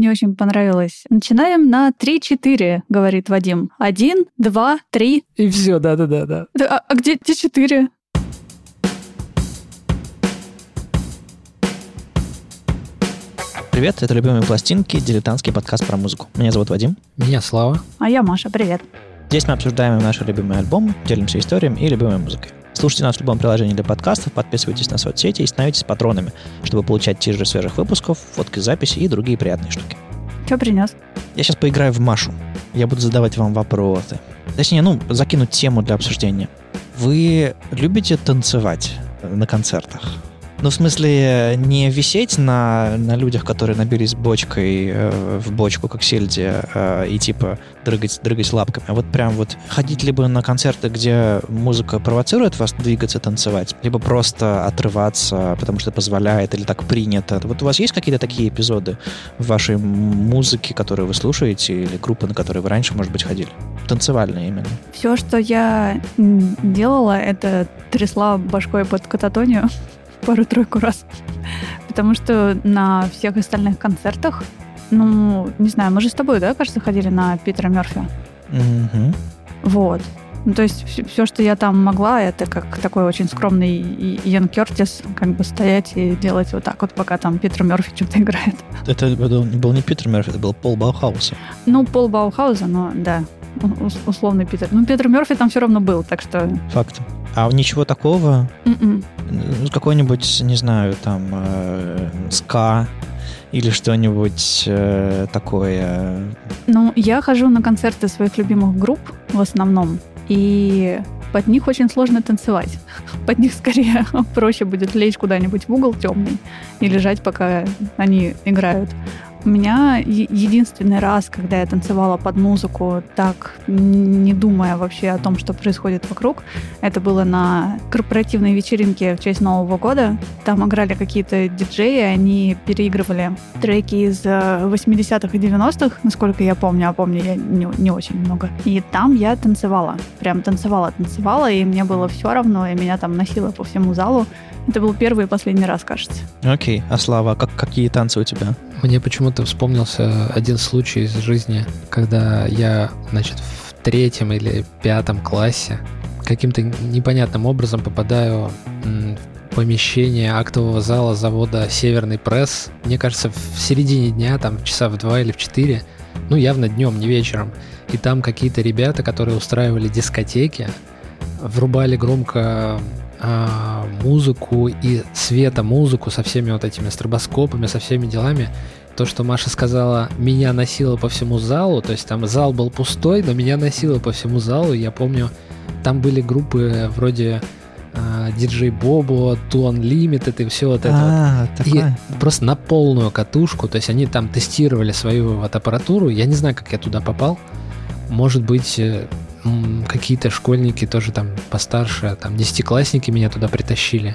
[0.00, 1.04] мне очень понравилось.
[1.10, 3.70] Начинаем на 3-4, говорит Вадим.
[3.78, 5.24] Один, два, три.
[5.36, 6.24] И все, да-да-да.
[6.54, 6.66] да.
[6.66, 7.88] А, а где, где 4?
[13.72, 16.28] Привет, это «Любимые пластинки», дилетантский подкаст про музыку.
[16.34, 16.96] Меня зовут Вадим.
[17.18, 17.82] Меня Слава.
[17.98, 18.80] А я Маша, привет.
[19.28, 22.52] Здесь мы обсуждаем наши любимые альбомы, делимся историями и любимой музыкой.
[22.72, 26.32] Слушайте нас в любом приложении для подкастов, подписывайтесь на соцсети и становитесь патронами,
[26.62, 29.96] чтобы получать тизеры свежих выпусков, фотки записи и другие приятные штуки.
[30.46, 30.94] Что принес?
[31.36, 32.32] Я сейчас поиграю в Машу.
[32.74, 34.18] Я буду задавать вам вопросы.
[34.56, 36.48] Точнее, ну, закинуть тему для обсуждения.
[36.96, 38.92] Вы любите танцевать
[39.22, 40.02] на концертах?
[40.62, 46.02] Ну, в смысле, не висеть на, на людях, которые набились бочкой э, в бочку, как
[46.02, 50.88] сельди, э, и типа дрыгать, дрыгать лапками, а вот прям вот ходить либо на концерты,
[50.88, 57.40] где музыка провоцирует вас двигаться, танцевать, либо просто отрываться, потому что позволяет или так принято.
[57.44, 58.98] Вот у вас есть какие-то такие эпизоды
[59.38, 63.48] в вашей музыке, которые вы слушаете, или группы, на которые вы раньше, может быть, ходили?
[63.88, 64.68] Танцевальные именно.
[64.92, 69.70] Все, что я делала, это трясла башкой под кататонию
[70.20, 71.04] пару-тройку раз.
[71.88, 74.44] Потому что на всех остальных концертах,
[74.90, 78.00] ну, не знаю, мы же с тобой, да, кажется, ходили на Питера Мерфи?
[78.52, 79.14] Угу.
[79.64, 80.00] Вот.
[80.46, 83.82] Ну, то есть все, все, что я там могла, это как такой очень скромный
[84.24, 88.18] Иэн Кертис, как бы стоять и делать вот так вот, пока там Питер Мерфи что-то
[88.18, 88.56] играет.
[88.86, 91.34] Это был, не Питер Мерфи, это был Пол Баухауса.
[91.66, 93.22] Ну, Пол Баухауза, но да,
[94.06, 94.68] условный Питер.
[94.70, 96.48] Ну, Питер Мерфи там все равно был, так что...
[96.70, 97.00] Факт.
[97.34, 98.48] А ничего такого?
[98.64, 99.04] Mm-mm.
[99.30, 102.88] Ну, какой-нибудь, не знаю, там, э, ска
[103.52, 106.24] или что-нибудь э, такое?
[106.66, 109.00] Ну, я хожу на концерты своих любимых групп
[109.32, 111.00] в основном, и
[111.32, 112.78] под них очень сложно танцевать.
[113.26, 116.38] Под них скорее проще будет лечь куда-нибудь в угол темный
[116.80, 117.64] и лежать, пока
[117.96, 118.90] они играют.
[119.44, 125.38] У меня единственный раз, когда я танцевала под музыку, так не думая вообще о том,
[125.38, 126.42] что происходит вокруг,
[126.82, 130.18] это было на корпоративной вечеринке в честь Нового года.
[130.44, 136.90] Там играли какие-то диджеи, они переигрывали треки из 80-х э, и 90-х, насколько я помню,
[136.90, 138.50] а помню я не, не очень много.
[138.66, 143.16] И там я танцевала, прям танцевала, танцевала, и мне было все равно, и меня там
[143.16, 144.26] носило по всему залу.
[144.68, 146.20] Это был первый и последний раз, кажется.
[146.42, 146.82] Окей, okay.
[146.90, 148.54] а Слава, как, какие танцы у тебя?
[148.82, 155.80] Мне почему-то вспомнился один случай из жизни, когда я, значит, в третьем или пятом классе
[156.24, 158.52] каким-то непонятным образом попадаю
[158.84, 162.70] в помещение актового зала завода «Северный пресс».
[162.84, 165.82] Мне кажется, в середине дня, там часа в два или в четыре,
[166.28, 167.50] ну, явно днем, не вечером.
[167.92, 170.68] И там какие-то ребята, которые устраивали дискотеки,
[171.42, 172.80] врубали громко
[173.20, 178.48] а, музыку и света музыку со всеми вот этими стробоскопами, со всеми делами.
[178.96, 183.22] То, что Маша сказала, меня носило по всему залу, то есть там зал был пустой,
[183.22, 184.72] но меня носило по всему залу.
[184.72, 185.30] Я помню,
[185.82, 187.40] там были группы вроде
[188.36, 191.66] диджей Бобо, Two Unlimited и все вот это а, вот.
[191.66, 191.82] И
[192.18, 196.08] просто на полную катушку, то есть они там тестировали свою вот аппаратуру.
[196.08, 197.38] Я не знаю, как я туда попал.
[198.08, 199.06] Может быть, э,
[199.88, 204.14] какие-то школьники тоже там постарше, там десятиклассники меня туда притащили.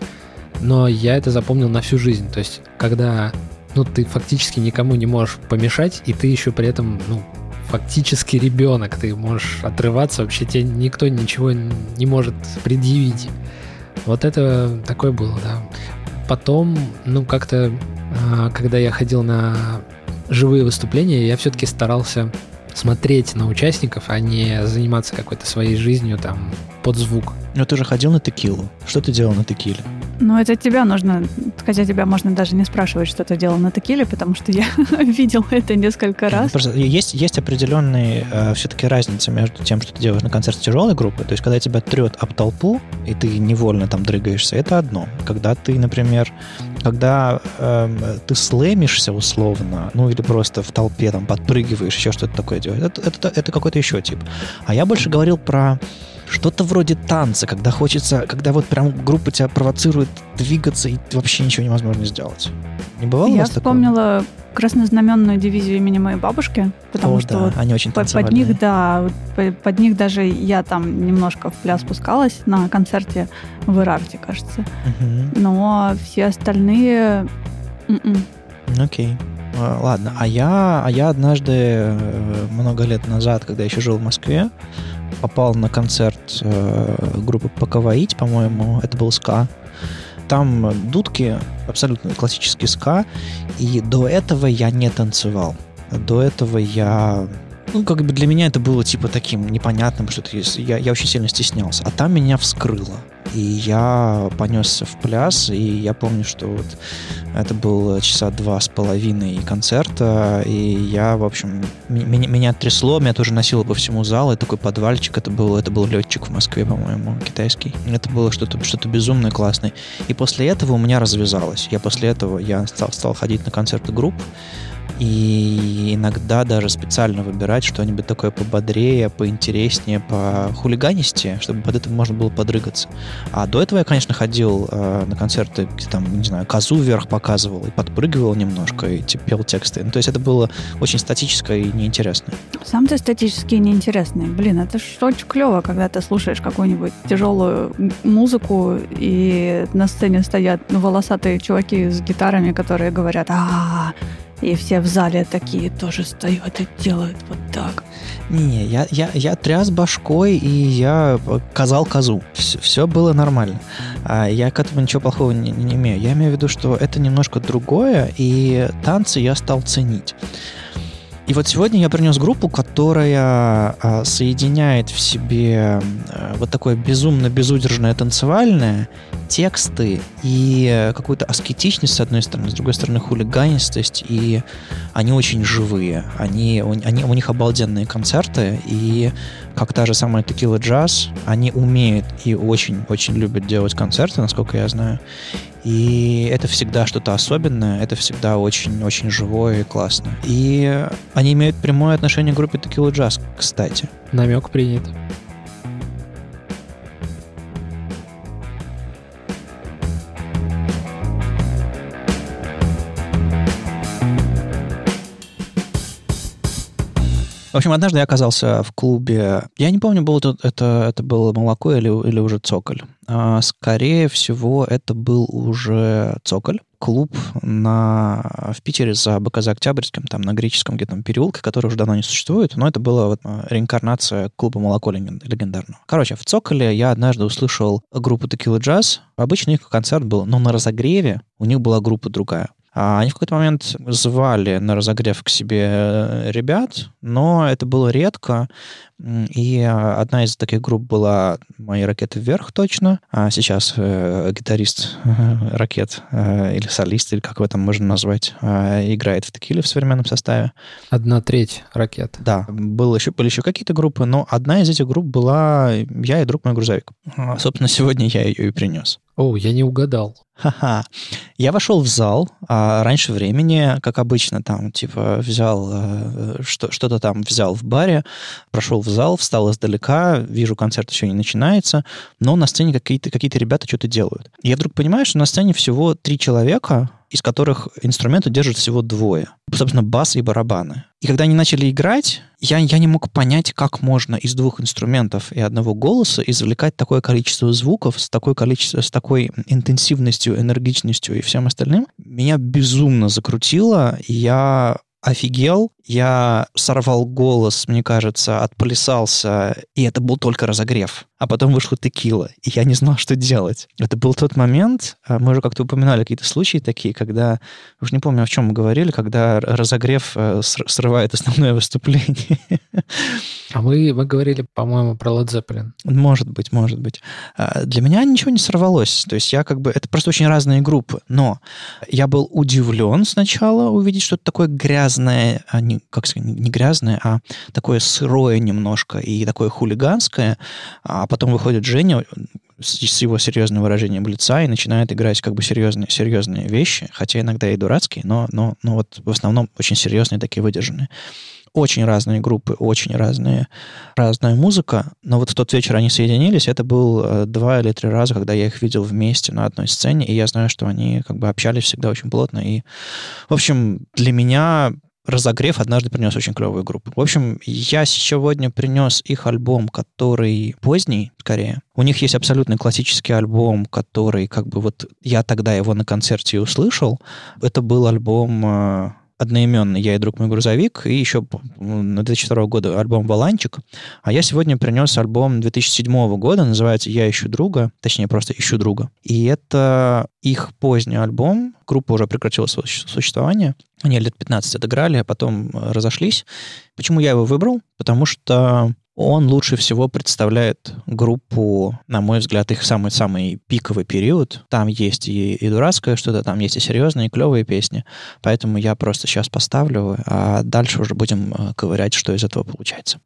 [0.62, 2.30] Но я это запомнил на всю жизнь.
[2.32, 3.32] То есть, когда
[3.76, 7.22] ну, ты фактически никому не можешь помешать, и ты еще при этом, ну,
[7.68, 13.30] фактически ребенок, ты можешь отрываться, вообще тебе никто ничего не может предъявить.
[14.06, 15.62] Вот это такое было, да.
[16.30, 17.72] Потом, ну, как-то,
[18.32, 19.56] а, когда я ходил на
[20.30, 22.32] живые выступления, я все-таки старался
[22.76, 26.52] смотреть на участников, а не заниматься какой-то своей жизнью там
[26.84, 27.34] под звук.
[27.56, 28.70] Но ты же ходил на текилу.
[28.86, 29.80] Что ты делал на текиле?
[30.20, 31.24] Ну, это тебя нужно,
[31.66, 34.66] хотя тебя можно даже не спрашивать, что ты делал на текиле, потому что я
[35.00, 36.52] видел это несколько раз.
[36.52, 40.96] Просто есть, есть определенные э, все-таки разница между тем, что ты делаешь на концерте тяжелой
[40.96, 45.08] группы, то есть когда тебя трет об толпу, и ты невольно там дрыгаешься, это одно.
[45.26, 46.32] Когда ты, например,
[46.86, 52.60] когда э, ты слэмишься условно, ну или просто в толпе там подпрыгиваешь, еще что-то такое
[52.60, 54.20] делаешь, это, это, это какой-то еще тип.
[54.68, 55.80] А я больше говорил про
[56.28, 61.66] что-то вроде танца, когда хочется, когда вот прям группа тебя провоцирует двигаться, и вообще ничего
[61.66, 62.50] невозможно сделать.
[63.00, 64.26] Не бывало Я у вас вспомнила такого?
[64.54, 68.58] краснознаменную дивизию имени моей бабушки, потому О, что да, вот они очень под, под них,
[68.58, 73.28] да, под, них даже я там немножко в пляс спускалась на концерте
[73.68, 74.62] в Ирарте, кажется.
[74.62, 75.40] Угу.
[75.40, 77.28] Но все остальные...
[77.88, 78.18] М-м.
[78.80, 79.10] Окей.
[79.10, 79.18] Okay.
[79.58, 84.50] Ладно, а я, а я однажды, э, много лет назад, когда еще жил в Москве,
[85.22, 89.48] попал на концерт э, группы Поковаить, по-моему, это был СКА.
[90.28, 93.06] Там дудки, абсолютно классический ска,
[93.60, 95.56] и до этого я не танцевал.
[95.92, 97.28] До этого я
[97.74, 101.08] ну, как бы для меня это было типа таким непонятным, что то я, я очень
[101.08, 101.84] сильно стеснялся.
[101.86, 102.98] А там меня вскрыло.
[103.34, 106.66] И я понесся в пляс, и я помню, что вот
[107.36, 113.14] это было часа два с половиной концерта, и я, в общем, меня, меня трясло, меня
[113.14, 116.66] тоже носило по всему залу, и такой подвальчик, это был, это был летчик в Москве,
[116.66, 117.74] по-моему, китайский.
[117.88, 119.74] Это было что-то что безумное, классное.
[120.08, 121.68] И после этого у меня развязалось.
[121.72, 124.16] Я после этого я стал, стал ходить на концерты групп,
[125.00, 132.16] и иногда даже специально выбирать что-нибудь такое пободрее, поинтереснее, по хулиганисти, чтобы под это можно
[132.16, 132.88] было подрыгаться.
[133.32, 137.08] А до этого я, конечно, ходил э, на концерты, где там, не знаю, козу вверх
[137.08, 139.84] показывал и подпрыгивал немножко, и пел тексты.
[139.84, 140.50] Ну, то есть это было
[140.80, 142.36] очень статическое и неинтересное.
[142.64, 144.28] Сам ты статический и неинтересный.
[144.28, 150.62] Блин, это ж очень клево, когда ты слушаешь какую-нибудь тяжелую музыку, и на сцене стоят
[150.70, 153.94] ну, волосатые чуваки с гитарами, которые говорят, -а
[154.46, 157.84] и все в зале такие тоже стоят и делают вот так.
[158.30, 161.20] Не-не, я, я, я тряс башкой, и я
[161.54, 162.22] казал козу.
[162.34, 163.60] Все, все было нормально.
[164.04, 166.00] А я к этому ничего плохого не, не имею.
[166.00, 170.16] Я имею в виду, что это немножко другое, и танцы я стал ценить.
[171.28, 177.30] И вот сегодня я принес группу, которая а, соединяет в себе а, вот такое безумно
[177.32, 178.88] безудержное танцевальное,
[179.28, 184.44] тексты и какую-то аскетичность с одной стороны, с другой стороны хулиганистость, и
[184.94, 189.12] они очень живые, они, они, у них обалденные концерты, и
[189.56, 194.68] как та же самая Текила Джаз, они умеют и очень-очень любят делать концерты, насколько я
[194.68, 195.00] знаю,
[195.66, 200.12] и это всегда что-то особенное, это всегда очень-очень живое и классно.
[200.24, 203.90] И они имеют прямое отношение к группе Tequila Jazz, кстати.
[204.12, 204.84] Намек принят.
[217.56, 219.44] В общем, однажды я оказался в клубе.
[219.58, 222.82] Я не помню, было это, это, это было молоко или, или уже цоколь.
[223.08, 226.60] А, скорее всего, это был уже цоколь.
[226.80, 231.96] Клуб на, в Питере за БКЗ Октябрьским, там на греческом где-то переулке, который уже давно
[231.96, 235.80] не существует, но это была вот а, реинкарнация клуба «Молоко» легендарного.
[235.86, 239.02] Короче, в «Цоколе» я однажды услышал группу «Текила Джаз».
[239.16, 242.50] Обычно их концерт был, но на разогреве у них была группа другая.
[242.76, 247.88] А они в какой-то момент звали на разогрев к себе э, ребят, но это было
[247.88, 248.50] редко.
[249.02, 253.00] И одна из таких групп была «Мои ракеты вверх» точно.
[253.12, 255.10] А сейчас э, гитарист э,
[255.54, 259.68] ракет э, или солист, или как его там можно назвать, э, играет в текиле в
[259.68, 260.52] современном составе.
[260.90, 262.18] Одна треть ракет.
[262.20, 266.26] Да, было еще, были еще какие-то группы, но одна из этих групп была я и
[266.26, 266.92] друг мой грузовик.
[267.16, 269.00] А, собственно, сегодня я ее и принес.
[269.16, 270.16] О, я не угадал.
[270.36, 270.84] Ха-ха.
[271.38, 277.00] Я вошел в зал а раньше времени, как обычно, там, типа, взял э, что- что-то
[277.00, 278.04] там взял в баре,
[278.52, 281.86] прошел в зал, встал издалека, вижу, концерт еще не начинается,
[282.20, 284.30] но на сцене какие-то какие ребята что-то делают.
[284.44, 289.30] Я вдруг понимаю, что на сцене всего три человека, из которых инструменты держат всего двое.
[289.54, 290.84] Собственно, бас и барабаны.
[291.00, 295.32] И когда они начали играть, я, я не мог понять, как можно из двух инструментов
[295.32, 301.22] и одного голоса извлекать такое количество звуков с такой, количество, с такой интенсивностью, энергичностью и
[301.22, 301.88] всем остальным.
[301.98, 310.48] Меня безумно закрутило, я офигел, я сорвал голос, мне кажется, отплясался, и это был только
[310.48, 311.08] разогрев.
[311.18, 313.70] А потом вышла текила, и я не знал, что делать.
[313.80, 317.40] Это был тот момент, а, мы уже как-то упоминали какие-то случаи такие, когда,
[317.82, 322.40] уж не помню, о чем мы говорили, когда разогрев э, срывает основное выступление.
[323.54, 325.72] А мы, мы говорили, по-моему, про Led Zeppelin.
[325.86, 327.02] Может быть, может быть.
[327.38, 329.06] А, для меня ничего не сорвалось.
[329.08, 329.72] То есть я как бы...
[329.74, 331.00] Это просто очень разные группы.
[331.08, 331.40] Но
[331.90, 337.20] я был удивлен сначала увидеть что-то такое грязное, а не, как сказать, не грязное, а
[337.54, 340.38] такое сырое немножко и такое хулиганское.
[340.84, 342.04] А потом выходит Женя
[342.60, 347.50] с его серьезным выражением лица и начинает играть как бы серьезные, серьезные вещи, хотя иногда
[347.50, 350.90] и дурацкие, но, но, но вот в основном очень серьезные, такие выдержанные
[351.56, 353.48] очень разные группы, очень разные,
[353.96, 357.90] разная музыка, но вот в тот вечер они соединились, это был э, два или три
[357.90, 361.18] раза, когда я их видел вместе на одной сцене, и я знаю, что они как
[361.18, 362.62] бы общались всегда очень плотно, и,
[363.30, 364.74] в общем, для меня
[365.06, 366.92] разогрев однажды принес очень клевую группу.
[366.96, 371.62] В общем, я сегодня принес их альбом, который поздний, скорее.
[371.76, 376.40] У них есть абсолютно классический альбом, который как бы вот я тогда его на концерте
[376.40, 377.00] услышал.
[377.42, 381.26] Это был альбом э, одноименный «Я и друг мой грузовик», и еще
[381.58, 383.60] на 2002 года альбом «Баланчик».
[384.04, 388.90] А я сегодня принес альбом 2007 года, называется «Я ищу друга», точнее, просто «Ищу друга».
[389.04, 391.56] И это их поздний альбом.
[391.68, 393.56] Группа уже прекратила свое существование.
[393.82, 396.26] Они лет 15 отыграли, а потом разошлись.
[396.76, 397.62] Почему я его выбрал?
[397.78, 404.46] Потому что он лучше всего представляет группу, на мой взгляд, их самый-самый пиковый период.
[404.50, 407.84] Там есть и, и дурацкое что-то, там есть и серьезные, и клевые песни.
[408.22, 413.00] Поэтому я просто сейчас поставлю, а дальше уже будем э, ковырять, что из этого получается.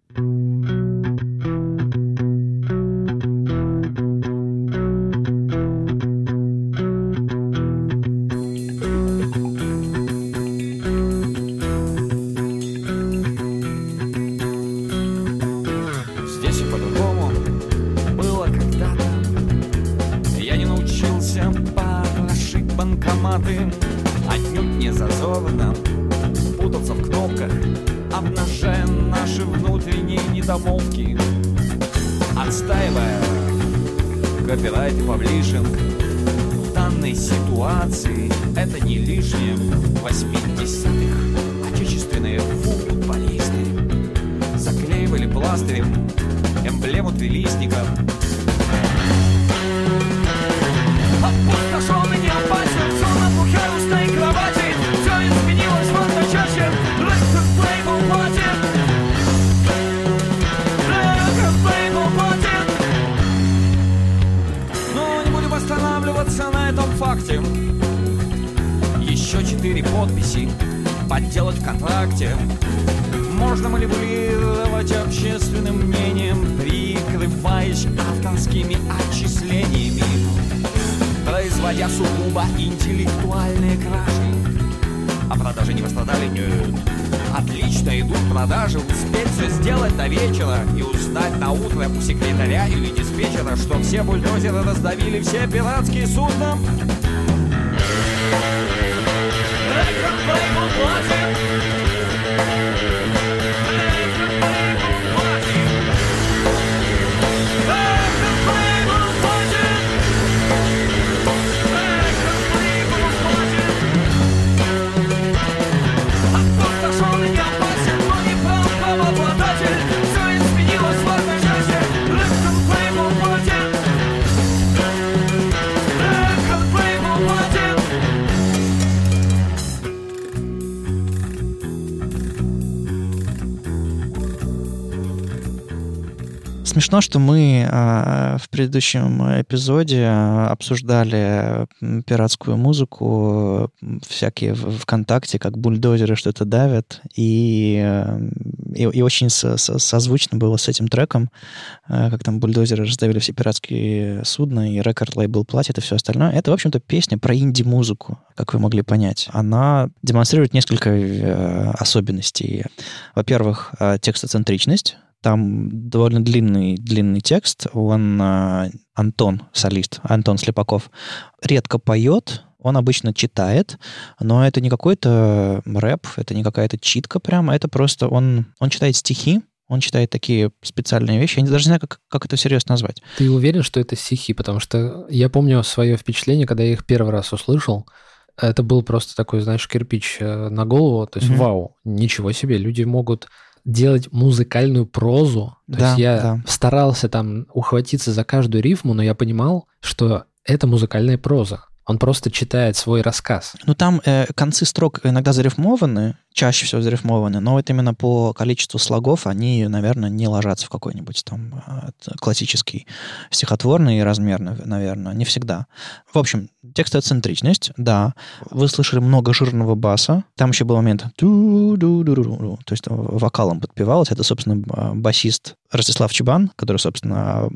[30.60, 31.18] Недомолвки
[32.38, 33.22] Отстаивая
[34.48, 39.56] копирайт и паблишинг В данной ситуации это не лишнее
[40.04, 43.66] 80-х Отечественные футболисты
[44.56, 45.86] Заклеивали пластырем
[46.66, 47.78] эмблему трилистника.
[51.24, 52.99] Опустошенный не опасен,
[70.30, 70.50] подписи
[71.10, 72.36] подделать в контракте
[73.34, 80.04] можно манипулировать общественным мнением, прикрываясь авторскими отчислениями
[81.26, 84.60] производя сугубо интеллектуальные кражи.
[85.30, 86.28] А продажи не пострадали?
[86.28, 86.76] Нет.
[87.36, 92.88] Отлично идут продажи, успеть все сделать до вечера и узнать на утро у секретаря или
[92.88, 96.58] диспетчера, что все бульдозеры раздавили все пиратские судна.
[100.30, 102.69] Опустошенный
[136.90, 143.72] Смешно, что мы а, в предыдущем эпизоде обсуждали м, пиратскую музыку,
[144.08, 148.20] всякие в ВКонтакте, как бульдозеры что-то давят, и, э,
[148.74, 151.30] и, и очень со- со- созвучно было с этим треком,
[151.88, 156.32] э, как там бульдозеры раздавили все пиратские судна, и рекорд-лейбл платит, и все остальное.
[156.32, 159.28] Это, в общем-то, песня про инди-музыку, как вы могли понять.
[159.32, 162.66] Она демонстрирует несколько э, особенностей.
[163.14, 167.68] Во-первых, текстоцентричность, там довольно длинный, длинный текст.
[167.74, 170.90] Он э, Антон, солист, Антон Слепаков,
[171.42, 173.78] редко поет, он обычно читает,
[174.20, 178.96] но это не какой-то рэп, это не какая-то читка прямо, это просто он, он читает
[178.96, 181.40] стихи, он читает такие специальные вещи.
[181.40, 183.02] Я даже не знаю, как, как это серьезно назвать.
[183.18, 184.34] Ты уверен, что это стихи?
[184.34, 187.88] Потому что я помню свое впечатление, когда я их первый раз услышал.
[188.36, 191.06] Это был просто такой, знаешь, кирпич э, на голову.
[191.06, 191.40] То есть, Мгм.
[191.40, 192.58] вау, ничего себе.
[192.58, 193.28] Люди могут
[193.66, 195.56] делать музыкальную прозу.
[195.72, 196.44] То Да, есть я да.
[196.48, 201.66] старался там ухватиться за каждую рифму, но я понимал, что это музыкальная проза.
[201.90, 203.56] Он просто читает свой рассказ.
[203.66, 208.78] Ну, там э, концы строк иногда зарифмованы, чаще всего зарифмованы, но вот именно по количеству
[208.78, 211.64] слогов они, наверное, не ложатся в какой-нибудь там
[212.00, 212.86] т- классический
[213.32, 215.66] стихотворный размер, нав- наверное, не всегда.
[216.14, 218.14] В общем, текстоцентричность, да.
[218.52, 220.26] Вы слышали много жирного баса.
[220.36, 221.08] Там еще был момент
[222.66, 224.12] то есть э, вокалом подпевалось.
[224.12, 227.50] Это, собственно, э, басист Ростислав Чебан, который, собственно,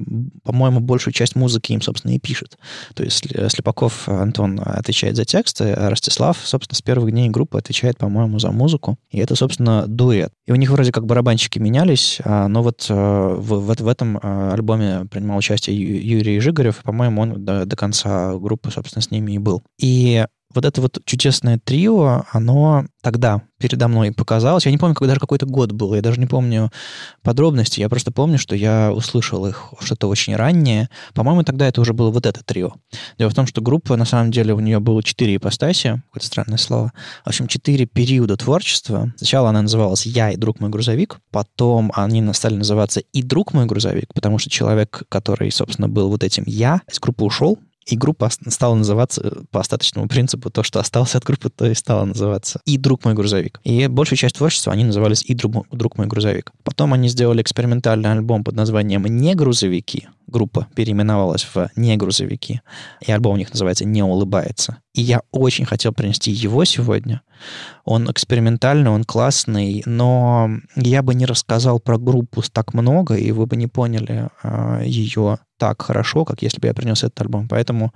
[0.43, 2.58] по-моему, большую часть музыки им, собственно, и пишет.
[2.93, 7.58] То есть Сле- Слепаков Антон отвечает за тексты, а Ростислав, собственно, с первых дней группы
[7.58, 8.98] отвечает, по-моему, за музыку.
[9.10, 10.32] И это, собственно, дуэт.
[10.46, 14.17] И у них вроде как барабанщики менялись, а, но вот э, в, в, в этом
[14.17, 19.12] э, альбоме принимал участие Юрий Жигарев, и, по-моему, он до, до конца группы, собственно, с
[19.12, 19.63] ними и был.
[19.79, 24.65] И вот это вот чудесное трио, оно тогда передо мной показалось.
[24.65, 26.72] Я не помню, когда даже какой-то год был, я даже не помню
[27.22, 27.79] подробности.
[27.79, 30.89] Я просто помню, что я услышал их что-то очень раннее.
[31.13, 32.74] По-моему, тогда это уже было вот это трио.
[33.17, 36.57] Дело в том, что группа, на самом деле, у нее было четыре ипостаси, какое-то странное
[36.57, 36.91] слово.
[37.24, 39.13] В общем, четыре периода творчества.
[39.17, 43.65] Сначала она называлась «Я и друг мой грузовик», потом они стали называться «И друг мой
[43.65, 48.29] грузовик», потому что человек, который, собственно, был вот этим «Я», из группы ушел, и группа
[48.29, 52.59] стала называться э, по остаточному принципу то, что осталось от группы, то и стало называться
[52.65, 53.59] «И друг мой грузовик».
[53.63, 56.51] И большую часть творчества они назывались «И друг, друг мой грузовик».
[56.63, 62.61] Потом они сделали экспериментальный альбом под названием «Не грузовики», группа переименовалась в «Не грузовики»,
[63.01, 64.77] и альбом у них называется «Не улыбается».
[64.93, 67.21] И я очень хотел принести его сегодня.
[67.85, 73.45] Он экспериментальный, он классный, но я бы не рассказал про группу так много, и вы
[73.45, 77.47] бы не поняли э, ее так хорошо, как если бы я принес этот альбом.
[77.47, 77.93] Поэтому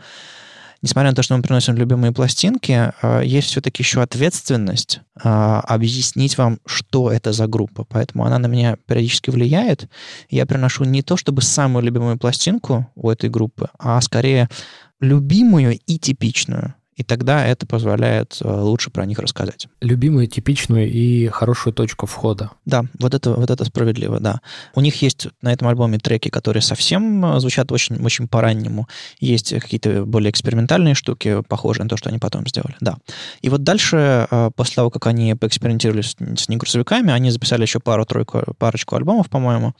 [0.82, 6.38] несмотря на то, что мы приносим любимые пластинки, а, есть все-таки еще ответственность а, объяснить
[6.38, 7.84] вам, что это за группа.
[7.86, 9.90] Поэтому она на меня периодически влияет.
[10.30, 14.50] Я приношу не то чтобы самую любимую пластинку у этой группы, а скорее
[15.00, 16.76] любимую и типичную.
[16.98, 19.68] И тогда это позволяет э, лучше про них рассказать.
[19.82, 22.50] Любимую, типичную и хорошую точку входа.
[22.66, 24.42] Да, вот это, вот это справедливо, да.
[24.74, 28.88] У них есть на этом альбоме треки, которые совсем э, звучат очень, очень по-раннему.
[29.20, 32.98] Есть какие-то более экспериментальные штуки, похожие на то, что они потом сделали, да.
[33.42, 37.80] И вот дальше, э, после того, как они поэкспериментировали с, с негрузовиками, они записали еще
[37.80, 39.76] пару-тройку, парочку альбомов, по-моему.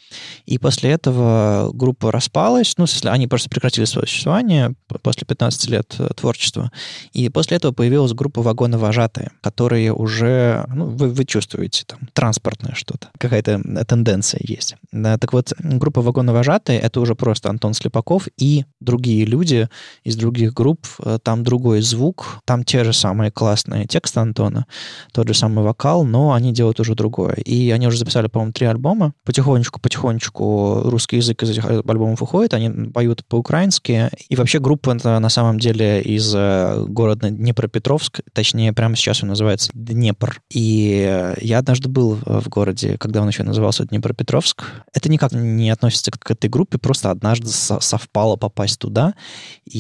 [0.46, 2.76] И после этого группа распалась.
[2.78, 6.72] Ну, они просто прекратили свое существование после 15 лет творчества.
[7.18, 13.08] И после этого появилась группа вагоновожатые, которые уже, ну, вы, вы чувствуете, там, транспортное что-то,
[13.18, 14.76] какая-то тенденция есть.
[14.92, 19.68] Да, так вот, группа вагоновожатые— это уже просто Антон Слепаков и другие люди
[20.04, 20.86] из других групп.
[21.24, 24.68] Там другой звук, там те же самые классные тексты Антона,
[25.12, 27.34] тот же самый вокал, но они делают уже другое.
[27.34, 29.14] И они уже записали, по-моему, три альбома.
[29.26, 34.12] Потихонечку-потихонечку русский язык из этих альбомов уходит, они поют по-украински.
[34.30, 39.72] И вообще группа на самом деле из э, города Днепропетровск, точнее, прямо сейчас он называется
[39.74, 40.42] Днепр.
[40.50, 44.66] И я однажды был в городе, когда он еще назывался Днепропетровск.
[44.94, 49.14] Это никак не относится к этой группе, просто однажды совпало попасть туда.
[49.64, 49.80] И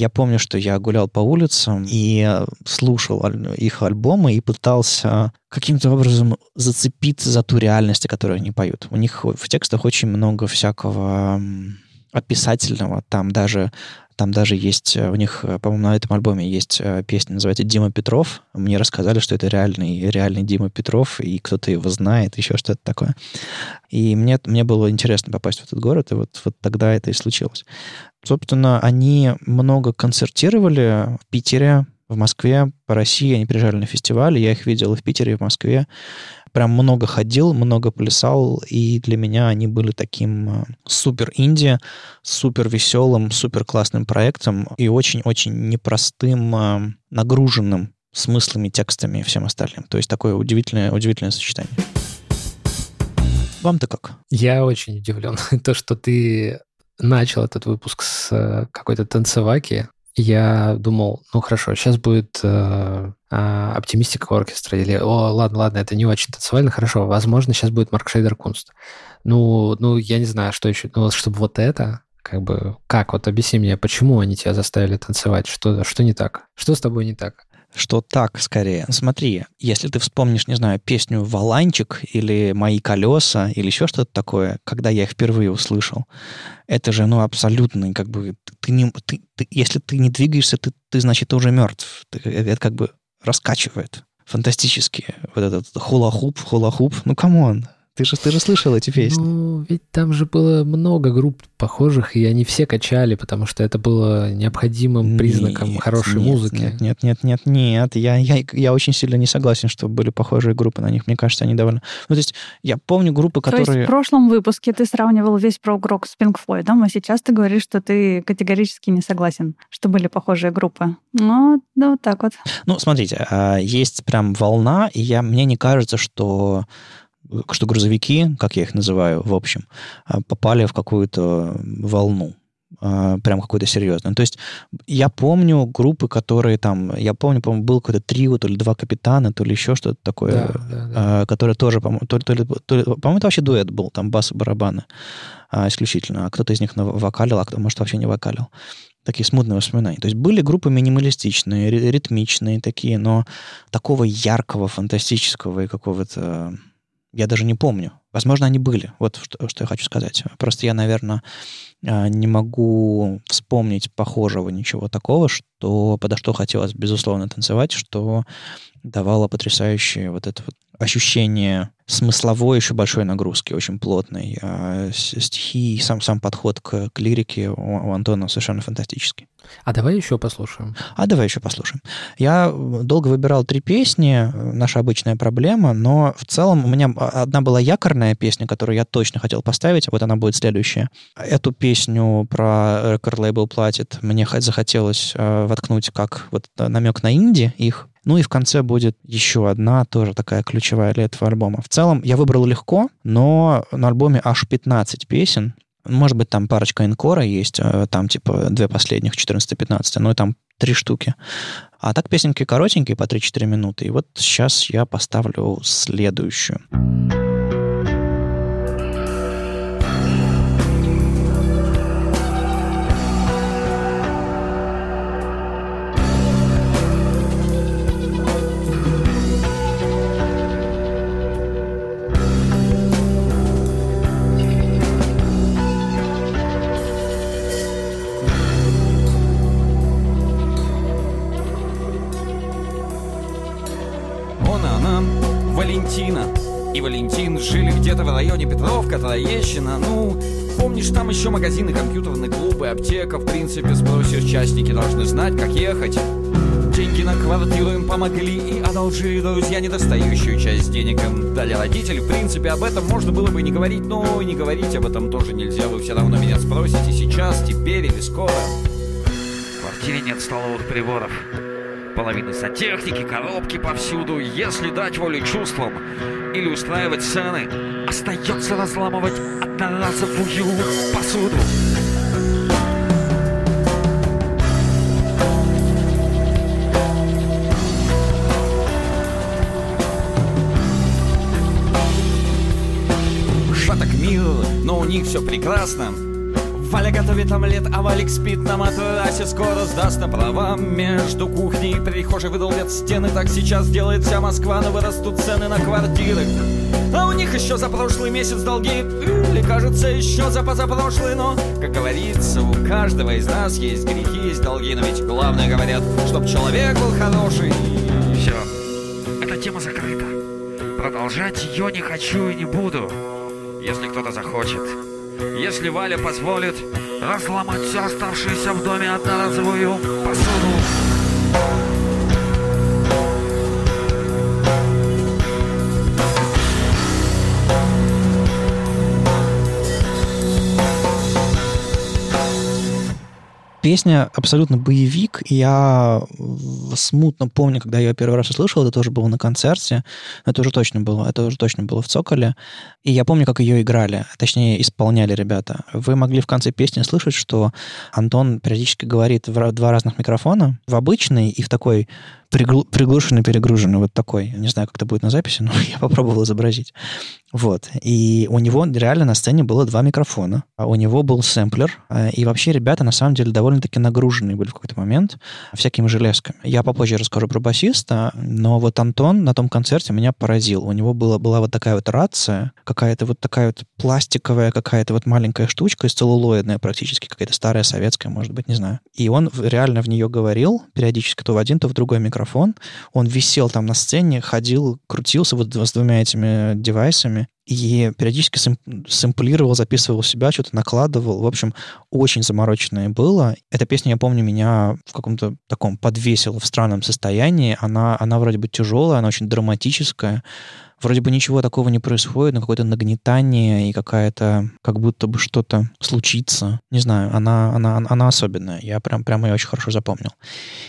[0.00, 3.22] я помню, что я гулял по улицам и слушал
[3.56, 8.86] их альбомы и пытался каким-то образом зацепиться за ту реальность, которую они поют.
[8.90, 11.38] У них в текстах очень много всякого
[12.12, 13.02] описательного.
[13.08, 13.72] Там даже
[14.16, 17.64] там даже есть, э, у них, э, по-моему, на этом альбоме есть э, песня, называется
[17.64, 18.42] «Дима Петров».
[18.52, 23.16] Мне рассказали, что это реальный, реальный Дима Петров, и кто-то его знает, еще что-то такое.
[23.88, 27.14] И мне, мне было интересно попасть в этот город, и вот, вот тогда это и
[27.14, 27.64] случилось.
[28.22, 33.34] Собственно, они много концертировали в Питере, в Москве, по России.
[33.34, 35.86] Они приезжали на фестивали, я их видел и в Питере, и в Москве
[36.52, 41.78] прям много ходил, много плясал, и для меня они были таким э, супер инди,
[42.22, 49.84] супер веселым, супер классным проектом и очень-очень непростым, э, нагруженным смыслами, текстами и всем остальным.
[49.84, 51.72] То есть такое удивительное, удивительное сочетание.
[53.62, 54.12] Вам-то как?
[54.30, 55.36] Я очень удивлен.
[55.64, 56.60] То, что ты
[56.98, 62.40] начал этот выпуск с э, какой-то танцеваки, я думал, ну хорошо, сейчас будет
[63.32, 67.90] э, оптимистика оркестра, или, о, ладно, ладно, это не очень танцевально, хорошо, возможно, сейчас будет
[67.90, 68.72] Марк Шейдер Кунст.
[69.24, 73.26] Ну, ну, я не знаю, что еще, ну, чтобы вот это, как бы, как, вот
[73.26, 77.14] объясни мне, почему они тебя заставили танцевать, что, что не так, что с тобой не
[77.14, 77.46] так?
[77.74, 78.86] что так скорее.
[78.90, 84.58] Смотри, если ты вспомнишь, не знаю, песню «Валанчик» или «Мои колеса» или еще что-то такое,
[84.64, 86.04] когда я их впервые услышал,
[86.66, 90.72] это же, ну, абсолютно, как бы, ты не, ты, ты, если ты не двигаешься, ты,
[90.90, 92.04] ты значит, ты уже мертв.
[92.10, 92.90] Ты, это как бы
[93.24, 95.14] раскачивает фантастически.
[95.34, 96.94] Вот этот хула-хуп, хула-хуп.
[97.04, 99.22] Ну, come on, ты же, ты же слышал эти песни.
[99.22, 103.78] Ну, ведь там же было много групп похожих, и они все качали, потому что это
[103.78, 106.54] было необходимым признаком нет, хорошей нет, музыки.
[106.54, 107.96] Нет, нет, нет, нет, нет.
[107.96, 111.06] Я, я, я очень сильно не согласен, что были похожие группы на них.
[111.06, 111.82] Мне кажется, они довольно...
[112.08, 113.66] Ну, то есть я помню группы, которые...
[113.66, 117.34] То есть в прошлом выпуске ты сравнивал весь прог-рок с Pink Floyd, а сейчас ты
[117.34, 120.96] говоришь, что ты категорически не согласен, что были похожие группы.
[121.12, 122.32] Ну, да, вот так вот.
[122.64, 126.64] Ну, смотрите, а, есть прям волна, и я, мне не кажется, что
[127.50, 129.66] что грузовики, как я их называю, в общем,
[130.04, 132.34] а, попали в какую-то волну
[132.80, 134.14] а, прям какой-то серьезный.
[134.14, 134.38] То есть
[134.86, 139.32] я помню группы, которые там, я помню, по-моему, был какой-то трио, то ли два капитана,
[139.32, 140.92] то ли еще что-то такое, да, да, да.
[140.94, 144.34] А, которое тоже, по-моему, то, то, то, по-моему, это вообще дуэт был, там бас и
[144.34, 144.84] барабаны
[145.66, 148.48] исключительно, а кто-то из них вокалил, а кто, может, вообще не вокалил.
[149.04, 149.98] такие смутные воспоминания.
[149.98, 153.24] То есть были группы минималистичные, ри- ритмичные такие, но
[153.70, 156.56] такого яркого, фантастического и какого-то...
[157.12, 157.92] Я даже не помню.
[158.12, 158.92] Возможно, они были.
[158.98, 160.24] Вот что, что я хочу сказать.
[160.38, 161.22] Просто я, наверное,
[161.86, 168.24] а, не могу вспомнить похожего ничего такого, что подо что хотелось, безусловно, танцевать, что
[168.82, 174.38] давало потрясающее вот это вот ощущение смысловой еще большой нагрузки, очень плотной.
[174.42, 179.26] А стихи сам, сам подход к, к лирике у, у Антона совершенно фантастический.
[179.64, 180.76] А давай еще послушаем.
[180.96, 181.82] А давай еще послушаем.
[182.18, 187.60] Я долго выбирал три песни, наша обычная проблема, но в целом у меня одна была
[187.60, 190.88] якорная песня, которую я точно хотел поставить, вот она будет следующая.
[191.16, 197.52] Эту песню про рекорд лейбл платит мне захотелось э, воткнуть как вот намек на инди
[197.58, 201.62] их, ну и в конце будет еще одна, тоже такая ключевая для этого альбома.
[201.62, 205.54] В целом я выбрал легко, но на альбоме аж 15 песен.
[205.84, 210.74] Может быть, там парочка инкора есть, э, там типа две последних, 14-15, но там три
[210.74, 211.14] штуки.
[211.80, 213.86] А так песенки коротенькие, по 3-4 минуты.
[213.86, 216.60] И вот сейчас я поставлю следующую.
[248.98, 250.20] Троещина, ну,
[250.58, 255.98] помнишь, там еще магазины, компьютерные клубы, аптека, в принципе, спросишь, частники должны знать, как ехать.
[256.74, 262.00] Деньги на квартиру им помогли и одолжили друзья недостающую часть денег им дали родители.
[262.00, 265.10] В принципе, об этом можно было бы не говорить, но и не говорить об этом
[265.10, 265.68] тоже нельзя.
[265.68, 268.32] Вы все равно меня спросите сейчас, теперь или скоро.
[268.32, 271.10] В квартире нет столовых приборов.
[271.94, 274.18] Половина сантехники, коробки повсюду.
[274.18, 275.74] Если дать волю чувствам
[276.34, 277.48] или устраивать сцены,
[277.92, 280.46] остается разламывать одноразовую
[280.94, 281.36] посуду.
[293.54, 294.22] Шаток мир,
[294.64, 295.92] но у них все прекрасно.
[296.70, 301.80] Валя готовит омлет, а Валик спит на матрасе Скоро сдаст на права Между кухней и
[301.80, 306.24] прихожей выдолбят стены Так сейчас делает вся Москва, но вырастут цены на квартиры
[306.94, 308.80] А у них еще за прошлый месяц долги.
[308.80, 314.42] Или кажется еще за позапрошлый Но, как говорится, у каждого из нас есть грехи, есть
[314.42, 314.74] долги.
[314.74, 317.52] Но ведь главное говорят, чтоб человек был хороший.
[318.14, 318.34] Все,
[319.22, 320.04] эта тема закрыта.
[320.78, 322.90] Продолжать ее не хочу и не буду.
[323.62, 324.62] Если кто-то захочет.
[325.38, 326.56] Если Валя позволит
[327.00, 330.51] разломать все оставшееся в доме одноразовую посуду.
[343.72, 345.22] Песня абсолютно боевик.
[345.30, 346.02] Я
[346.74, 349.82] смутно помню, когда я ее первый раз услышал, это тоже было на концерте.
[350.26, 352.36] Это уже точно было, это уже точно было в Цоколе.
[352.82, 355.64] И я помню, как ее играли, точнее, исполняли ребята.
[355.72, 357.50] Вы могли в конце песни слышать, что
[357.92, 361.88] Антон периодически говорит в два разных микрофона, в обычный и в такой
[362.32, 364.32] пригл- приглушенный, перегруженный, вот такой.
[364.36, 366.72] Не знаю, как это будет на записи, но я попробовал изобразить.
[367.32, 367.70] Вот.
[367.80, 370.44] И у него реально на сцене было два микрофона.
[370.56, 371.78] А у него был сэмплер.
[371.88, 375.16] А, и вообще ребята, на самом деле, довольно-таки нагруженные были в какой-то момент
[375.54, 376.38] всякими железками.
[376.44, 380.64] Я попозже расскажу про басиста, но вот Антон на том концерте меня поразил.
[380.64, 385.06] У него была, была вот такая вот рация, какая-то вот такая вот пластиковая, какая-то вот
[385.06, 388.80] маленькая штучка, из целлулоидная практически, какая-то старая советская, может быть, не знаю.
[388.94, 392.21] И он реально в нее говорил периодически то в один, то в другой микрофон.
[392.92, 398.56] Он висел там на сцене, ходил, крутился вот с двумя этими девайсами и периодически сэм,
[398.86, 401.20] сэмплировал, записывал себя, что-то накладывал.
[401.22, 401.54] В общем,
[401.90, 403.34] очень замороченное было.
[403.50, 407.56] Эта песня, я помню, меня в каком-то таком подвесила в странном состоянии.
[407.60, 410.22] Она, она вроде бы тяжелая, она очень драматическая
[410.82, 415.70] вроде бы ничего такого не происходит, но какое-то нагнетание и какая-то, как будто бы что-то
[415.80, 416.60] случится.
[416.70, 418.60] Не знаю, она, она, она особенная.
[418.60, 420.10] Я прям, прям ее очень хорошо запомнил.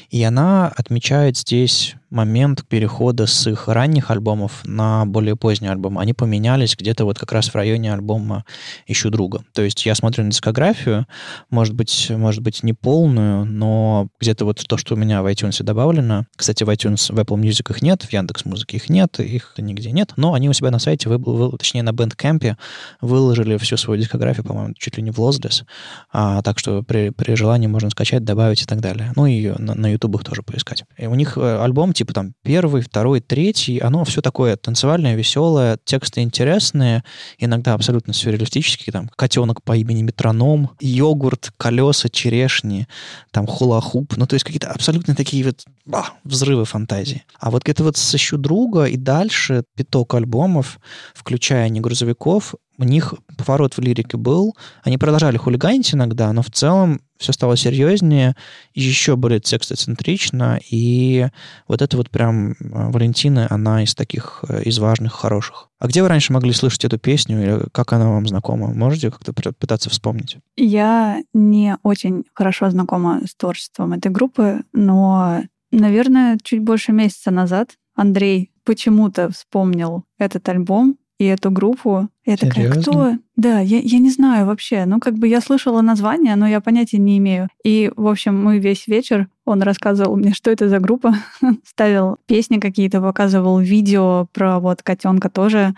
[0.09, 5.97] И она отмечает здесь момент перехода с их ранних альбомов на более поздний альбом.
[5.97, 8.45] Они поменялись где-то вот как раз в районе альбома
[8.85, 9.43] «Ищу друга».
[9.53, 11.07] То есть я смотрю на дискографию,
[11.49, 15.63] может быть, может быть не полную, но где-то вот то, что у меня в iTunes
[15.63, 16.27] добавлено.
[16.35, 19.91] Кстати, в iTunes, в Apple Music их нет, в Яндекс Музыке их нет, их нигде
[19.91, 22.55] нет нет, но они у себя на сайте, вы, вы, точнее на Bandcamp,
[23.01, 25.63] выложили всю свою дискографию, по-моему, чуть ли не в Lossless,
[26.11, 29.13] а, так что при, при желании можно скачать, добавить и так далее.
[29.15, 30.83] Ну и на, на YouTube тоже поискать.
[30.97, 35.77] И у них э, альбом типа там первый, второй, третий, оно все такое танцевальное, веселое,
[35.85, 37.03] тексты интересные,
[37.37, 42.87] иногда абсолютно сюрреалистические, там котенок по имени Метроном, йогурт, колеса, черешни,
[43.31, 47.23] там хула-хуп, ну то есть какие-то абсолютно такие вот а, взрывы фантазии.
[47.39, 49.63] А вот это вот «Сыщу друга» и дальше
[49.93, 50.79] пяток альбомов,
[51.13, 54.57] включая «Не грузовиков», у них поворот в лирике был.
[54.81, 58.35] Они продолжали хулиганить иногда, но в целом все стало серьезнее,
[58.73, 61.27] еще более текстоцентрично, и
[61.67, 65.69] вот это вот прям э, Валентина, она из таких, э, из важных, хороших.
[65.79, 68.73] А где вы раньше могли слышать эту песню, или как она вам знакома?
[68.73, 70.37] Можете как-то пытаться вспомнить?
[70.57, 75.43] Я не очень хорошо знакома с творчеством этой группы, но
[75.75, 82.09] Наверное, чуть больше месяца назад Андрей почему-то вспомнил этот альбом и эту группу.
[82.25, 82.69] Я Серьезно?
[82.69, 83.11] такая, кто?
[83.35, 84.85] Да, я, я не знаю вообще.
[84.85, 87.49] Ну, как бы я слышала название, но я понятия не имею.
[87.63, 91.15] И, в общем, мы весь вечер, он рассказывал мне, что это за группа,
[91.65, 95.73] ставил песни какие-то, показывал видео про вот котенка тоже.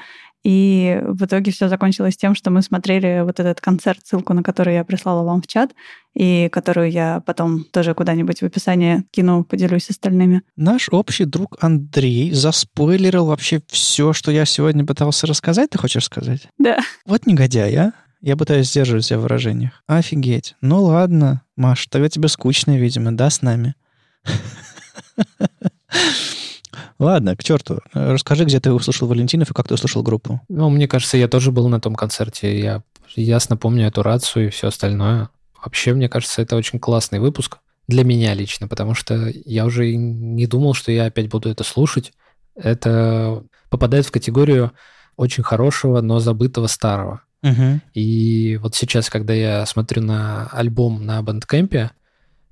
[0.46, 4.76] И в итоге все закончилось тем, что мы смотрели вот этот концерт, ссылку на который
[4.76, 5.72] я прислала вам в чат,
[6.14, 10.44] и которую я потом тоже куда-нибудь в описании кину, поделюсь с остальными.
[10.56, 16.48] Наш общий друг Андрей заспойлерил вообще все, что я сегодня пытался рассказать, ты хочешь сказать?
[16.60, 16.78] Да.
[17.08, 17.94] Вот негодяй, а?
[18.22, 19.84] Я пытаюсь сдерживать себя в выражениях.
[19.88, 20.56] Офигеть.
[20.62, 23.74] Ну ладно, Маш, тогда тебе скучно, видимо, да, с нами?
[27.00, 27.80] Ладно, к черту.
[27.94, 30.42] Расскажи, где ты услышал Валентинов и как ты услышал группу.
[30.50, 32.60] Ну, мне кажется, я тоже был на том концерте.
[32.60, 32.84] Я
[33.16, 35.30] ясно помню эту рацию и все остальное.
[35.64, 37.58] Вообще, мне кажется, это очень классный выпуск
[37.88, 42.14] для меня лично, потому что я уже не думал, что я опять буду это слушать.
[42.56, 44.72] Это попадает в категорию
[45.18, 47.22] очень хорошего, но забытого старого.
[47.44, 47.82] Угу.
[47.94, 51.92] И вот сейчас, когда я смотрю на альбом на Бандкэмпе,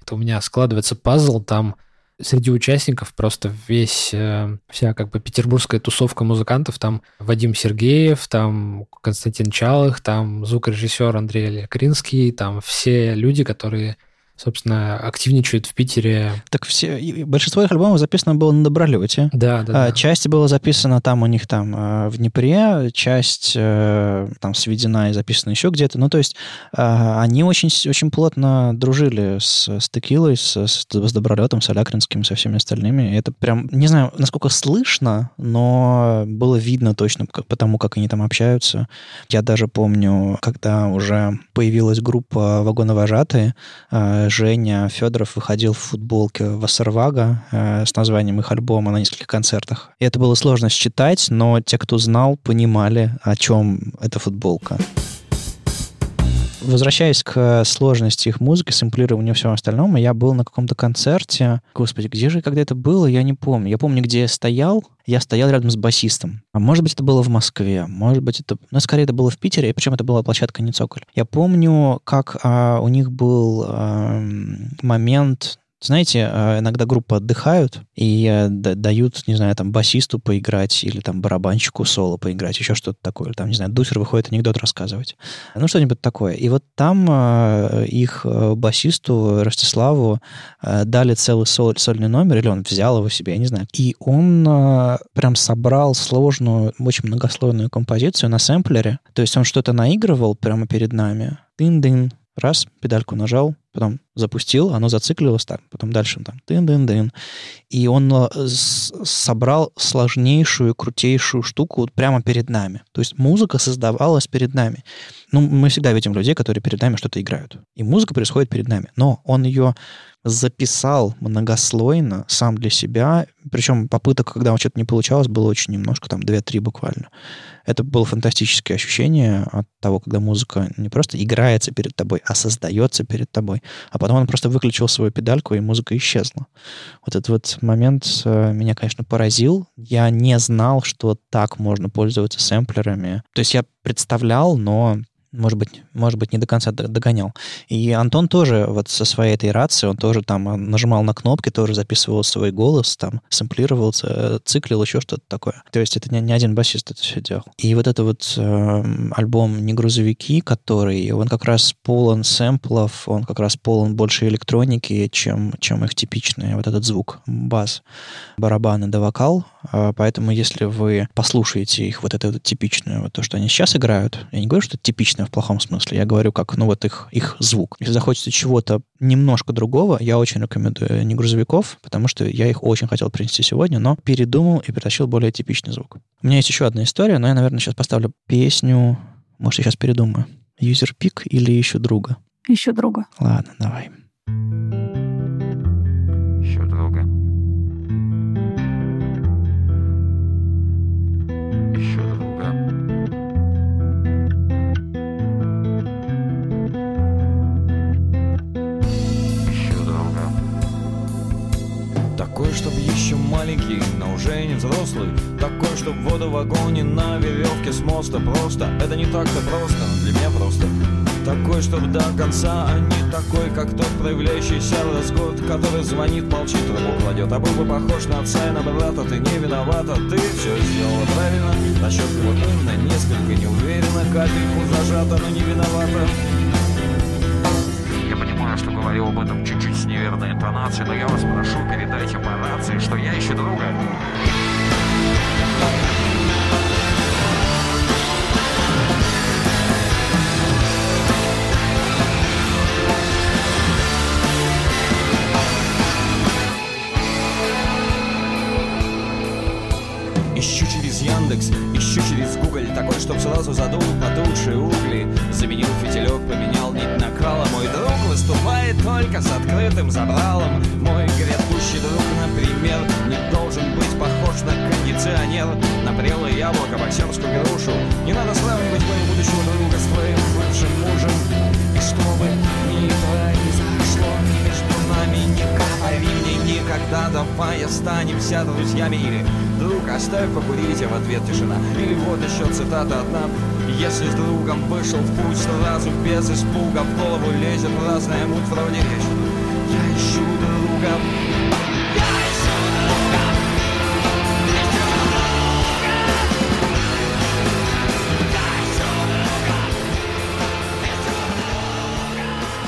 [0.01, 1.75] это у меня складывается пазл, там
[2.23, 8.87] среди участников просто весь, э, вся как бы петербургская тусовка музыкантов, там Вадим Сергеев, там
[9.01, 13.97] Константин Чалых, там звукорежиссер Андрей Лекринский, там все люди, которые
[14.43, 16.31] собственно, активничают в Питере.
[16.49, 19.29] Так все, большинство их альбомов записано было на Добролете.
[19.31, 19.91] Да, да, а, да.
[19.93, 25.13] Часть была записана там у них там э, в Днепре, часть э, там сведена и
[25.13, 25.97] записана еще где-то.
[25.97, 26.35] Ну, то есть
[26.75, 32.23] а, они очень, очень плотно дружили с, с Текилой, с, с, с Добролетом, с Алякринским,
[32.23, 33.13] со всеми остальными.
[33.13, 38.07] И это прям, не знаю, насколько слышно, но было видно точно по тому, как они
[38.07, 38.87] там общаются.
[39.29, 43.55] Я даже помню, когда уже появилась группа «Вагоновожатые»,
[43.91, 49.91] э, Женя Федоров выходил в футболке Вассервага э, с названием их альбома на нескольких концертах.
[49.99, 54.79] И это было сложно считать, но те, кто знал, понимали, о чем эта футболка.
[56.63, 61.61] Возвращаясь к сложности их музыки, сэмплированию и всем остальному, я был на каком-то концерте.
[61.73, 63.69] Господи, где же когда это было, я не помню.
[63.69, 64.83] Я помню, где я стоял.
[65.05, 66.43] Я стоял рядом с басистом.
[66.53, 68.57] А может быть, это было в Москве, может быть, это...
[68.71, 71.03] Ну, скорее, это было в Питере, и причем это была площадка не цоколь.
[71.13, 74.21] Я помню, как а, у них был а,
[74.81, 80.99] момент знаете, а, иногда группы отдыхают и э, дают, не знаю, там, басисту поиграть или
[80.99, 83.33] там барабанщику соло поиграть, еще что-то такое.
[83.33, 85.17] Там, не знаю, Дусер выходит анекдот рассказывать.
[85.55, 86.33] Ну, что-нибудь такое.
[86.33, 90.19] И вот там э, их э, басисту Ростиславу
[90.61, 93.67] дали целый соль, сольный номер, или он взял его себе, я не знаю.
[93.73, 94.47] И он
[95.13, 98.99] прям собрал сложную, очень многослойную композицию на сэмплере.
[99.13, 101.37] То есть он что-то наигрывал прямо перед нами.
[101.57, 107.11] Тын-дын, раз, педальку нажал, потом запустил, оно зациклилось так, потом дальше там тын-дын-дын.
[107.69, 112.81] И он э, собрал сложнейшую, крутейшую штуку вот прямо перед нами.
[112.91, 114.83] То есть музыка создавалась перед нами.
[115.31, 117.57] Ну, мы всегда видим людей, которые перед нами что-то играют.
[117.75, 118.91] И музыка происходит перед нами.
[118.95, 119.75] Но он ее
[120.23, 123.27] записал многослойно сам для себя.
[123.51, 127.09] Причем попыток, когда что-то не получалось, было очень немножко, там 2-3 буквально.
[127.65, 133.05] Это было фантастическое ощущение от того, когда музыка не просто играется перед тобой, а создается
[133.05, 133.61] перед тобой.
[133.91, 136.47] А потом он просто выключил свою педальку, и музыка исчезла.
[137.05, 139.67] Вот этот вот момент э, меня, конечно, поразил.
[139.77, 143.23] Я не знал, что так можно пользоваться сэмплерами.
[143.33, 144.99] То есть я представлял, но
[145.33, 147.33] может быть, может быть, не до конца догонял.
[147.67, 151.49] И Антон тоже вот со своей этой рацией, он тоже там э, нажимал на кнопки,
[151.49, 155.63] тоже записывал свой голос, там, сэмплировался, э, циклил, еще что-то такое.
[155.71, 157.43] То есть это не, не один басист это все делал.
[157.57, 163.23] И вот это вот э, альбом «Не грузовики», который, он как раз полон сэмплов, он
[163.23, 167.81] как раз полон больше электроники, чем, чем их типичный вот этот звук, бас,
[168.37, 169.45] барабаны да вокал.
[169.71, 173.75] А, поэтому если вы послушаете их, вот это вот типичное, вот то, что они сейчас
[173.75, 176.85] играют, я не говорю, что это типичное в плохом смысле, я говорю как, ну вот
[176.85, 177.77] их, их звук.
[177.79, 182.87] Если захочется чего-то немножко другого, я очень рекомендую не грузовиков, потому что я их очень
[182.87, 185.97] хотел принести сегодня, но передумал и притащил более типичный звук.
[186.21, 188.97] У меня есть еще одна история, но я, наверное, сейчас поставлю песню,
[189.37, 190.25] может, я сейчас передумаю.
[190.59, 192.17] Юзер пик или еще друга?
[192.47, 193.05] Еще друга.
[193.19, 193.89] Ладно, давай.
[196.41, 197.01] Еще друга.
[201.77, 202.12] Еще друга.
[212.53, 217.71] Такой, чтоб еще маленький, но уже не взрослый Такой, чтоб воду в вагоне на веревке
[217.71, 220.67] с моста Просто, это не так-то просто, для меня просто
[221.25, 227.01] такой, чтоб до конца, а не такой, как тот проявляющийся разгод, который звонит, молчит, руку
[227.01, 227.31] кладет.
[227.31, 231.05] А был бы похож на отца и на брата, ты не виновата, ты все сделала
[231.15, 231.55] правильно.
[231.81, 236.42] Насчет его умно, несколько неуверенно, капельку зажата, но не виновата.
[238.83, 242.97] Говорил об этом чуть-чуть с неверной интонацией, но я вас прошу, передайте по рации, что
[242.97, 243.63] я ищу друга.
[260.35, 266.42] Ищу через Яндекс, ищу через Google Такой, чтоб сразу задул потухшие угли Заменил фитилек, поменял
[268.81, 270.63] только с открытым забралом.
[270.81, 275.47] Мой грядущий друг, например Не должен быть похож на кондиционер.
[275.85, 277.71] На прелое яблоко, боксерскую грушу.
[278.05, 281.11] Не надо сравнивать моего будущего друга с твоим бывшим мужем.
[281.75, 282.29] И чтобы
[285.13, 288.95] нами Не говори мне никогда, давай останемся друзьями.
[288.95, 289.25] Или
[289.59, 291.55] друг, оставь покурить, а в ответ тишина.
[291.77, 293.29] Или вот еще цитата одна.
[293.79, 298.77] Если с другом вышел в путь сразу без испуга В голову лезет разная муть вроде
[298.77, 299.09] речь.
[299.71, 301.32] Я ищу друга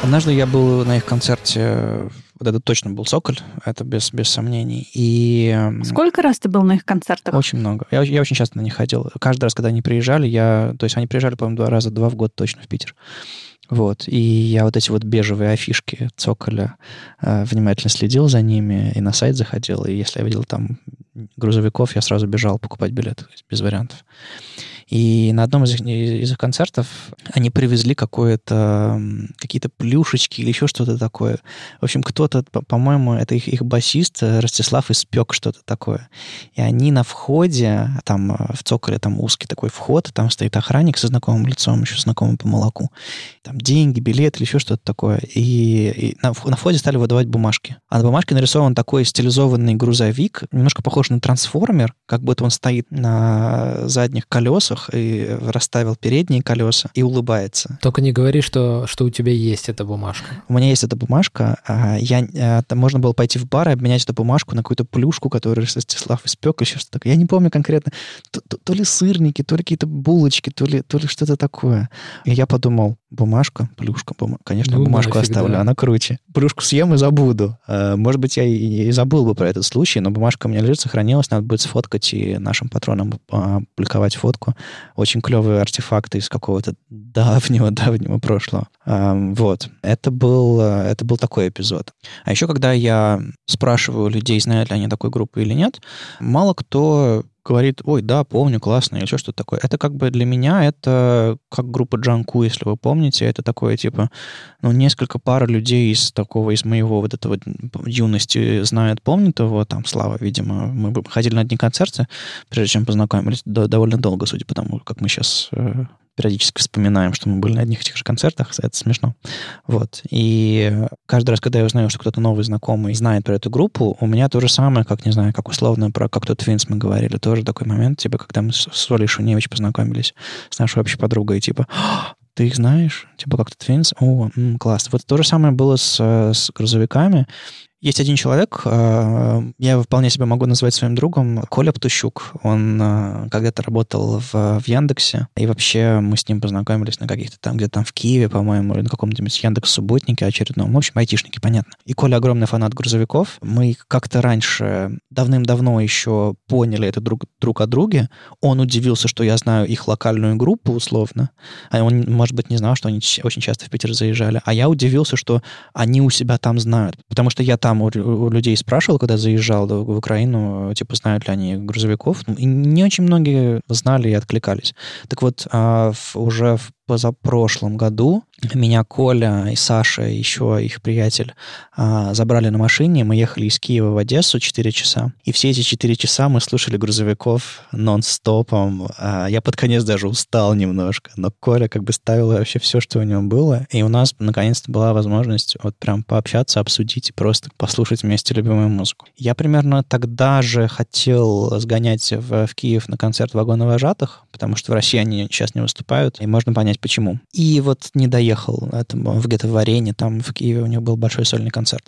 [0.05, 4.87] Однажды я был на их концерте, вот это точно был «Соколь», это без, без сомнений.
[4.93, 7.33] И Сколько раз ты был на их концертах?
[7.33, 7.87] очень много.
[7.89, 9.09] Я, я очень часто на них ходил.
[9.19, 10.75] Каждый раз, когда они приезжали, я...
[10.77, 12.93] То есть они приезжали, по-моему, два раза, два в год точно в Питер.
[13.71, 14.07] Вот.
[14.07, 16.75] И я вот эти вот бежевые афишки «Цоколя»
[17.19, 19.85] э, внимательно следил за ними и на сайт заходил.
[19.85, 20.77] И если я видел там
[21.35, 22.91] грузовиков, я сразу бежал покупать
[23.31, 24.05] есть без вариантов.
[24.87, 26.87] И на одном из их, из их концертов
[27.33, 29.01] они привезли какое-то,
[29.37, 31.39] какие-то плюшечки или еще что-то такое.
[31.81, 36.09] В общем, кто-то, по- по-моему, это их, их басист э, Ростислав испек что-то такое.
[36.53, 40.99] И они на входе, там э, в цоколе там узкий такой вход, там стоит охранник
[40.99, 42.91] со знакомым лицом, еще знакомый по молоку.
[43.41, 45.17] Там деньги, билет или еще что-то такое.
[45.17, 47.77] И, и на, на входе стали выдавать бумажки.
[47.89, 52.91] А на бумажке нарисован такой стилизованный грузовик, немножко похож на трансформер, как будто он стоит
[52.91, 57.77] на задних колесах и расставил передние колеса и улыбается.
[57.81, 60.25] Только не говори, что, что у тебя есть эта бумажка.
[60.47, 61.57] У меня есть эта бумажка.
[61.67, 64.85] а, Я, а, там можно было пойти в бар и обменять эту бумажку на какую-то
[64.85, 67.13] плюшку, которую Ростислав испек, еще что-то такое.
[67.13, 67.91] Я не помню конкретно.
[68.31, 71.89] То, то- то ли сырники, то ли какие-то булочки, то ли, то ли что-то такое.
[72.25, 75.61] И я подумал, бумажка, плюшка, бума- конечно, Ну, бумажку нафиг, оставлю, да.
[75.61, 76.19] она круче.
[76.33, 77.57] Плюшку съем и забуду.
[77.67, 78.55] А, Может быть, я и,
[78.87, 82.13] и забыл бы про этот случай, но бумажка у меня лежит, сохранилась, надо будет сфоткать
[82.13, 84.53] и нашим патронам а, публиковать фотку.
[84.95, 88.67] Очень клевые артефакты из какого-то давнего-давнего прошлого.
[88.85, 89.69] Вот.
[89.81, 91.93] Это был, э, это был такой эпизод.
[92.23, 95.81] А еще, когда я спрашиваю людей, знают ли они такой группы или нет,
[96.19, 99.59] мало кто говорит, ой, да, помню, классно, или что что-то такое.
[99.61, 104.09] Это как бы для меня, это как группа Джанку, если вы помните, это такое, типа,
[104.61, 107.37] ну, несколько пар людей из такого, из моего вот этого
[107.85, 112.07] юности знают, помнят его, там, Слава, видимо, мы ходили на одни концерты,
[112.49, 115.49] прежде чем познакомились, до- довольно долго, судя по тому, как мы сейчас
[116.15, 119.15] периодически вспоминаем, что мы были на одних и тех же концертах, это смешно.
[119.67, 120.01] Вот.
[120.09, 120.73] И
[121.05, 124.29] каждый раз, когда я узнаю, что кто-то новый знакомый знает про эту группу, у меня
[124.29, 127.43] то же самое, как, не знаю, как условно про как то Твинс мы говорили, тоже
[127.43, 130.13] такой момент, типа, когда мы с Олей Шуневич познакомились
[130.49, 133.07] с нашей общей подругой, типа, «А, ты их знаешь?
[133.17, 133.93] Типа как-то Twins?
[133.99, 134.89] О, м, класс.
[134.91, 137.27] Вот то же самое было с, с грузовиками.
[137.81, 142.33] Есть один человек, э, я вполне себе могу назвать своим другом, Коля Птущук.
[142.41, 147.37] Он э, когда-то работал в, в Яндексе, и вообще мы с ним познакомились на каких-то
[147.39, 150.73] там, где-то там в Киеве, по-моему, или на каком-нибудь Яндекс-субботнике очередном.
[150.73, 151.73] В общем, айтишники, понятно.
[151.85, 153.37] И Коля огромный фанат грузовиков.
[153.41, 158.09] Мы как-то раньше, давным-давно еще поняли это друг, друг о друге.
[158.41, 161.31] Он удивился, что я знаю их локальную группу, условно.
[161.69, 164.41] А он, может быть, не знал, что они очень часто в Питер заезжали.
[164.45, 165.41] А я удивился, что
[165.73, 166.95] они у себя там знают.
[167.09, 171.33] Потому что я там у, у людей спрашивал, когда заезжал в Украину, типа, знают ли
[171.33, 172.21] они грузовиков.
[172.37, 174.75] И не очень многие знали и откликались.
[175.07, 178.23] Так вот, а, в- уже в позапрошлом году
[178.53, 181.33] меня Коля и Саша, еще их приятель,
[181.75, 183.03] а, забрали на машине.
[183.03, 185.13] Мы ехали из Киева в Одессу 4 часа.
[185.23, 188.89] И все эти 4 часа мы слушали грузовиков нон-стопом.
[188.97, 191.11] А, Я под конец даже устал немножко.
[191.15, 193.65] Но Коля как бы ставил вообще все, что у него было.
[193.71, 198.69] И у нас наконец-то была возможность вот прям пообщаться, обсудить и просто послушать вместе любимую
[198.69, 199.07] музыку.
[199.15, 204.75] Я примерно тогда же хотел сгонять в, в Киев на концерт вагоновожатых, потому что в
[204.75, 207.19] России они сейчас не выступают, и можно понять, почему.
[207.31, 210.97] И вот не доехал это в где-то в Арене, там в Киеве у них был
[210.97, 211.85] большой сольный концерт.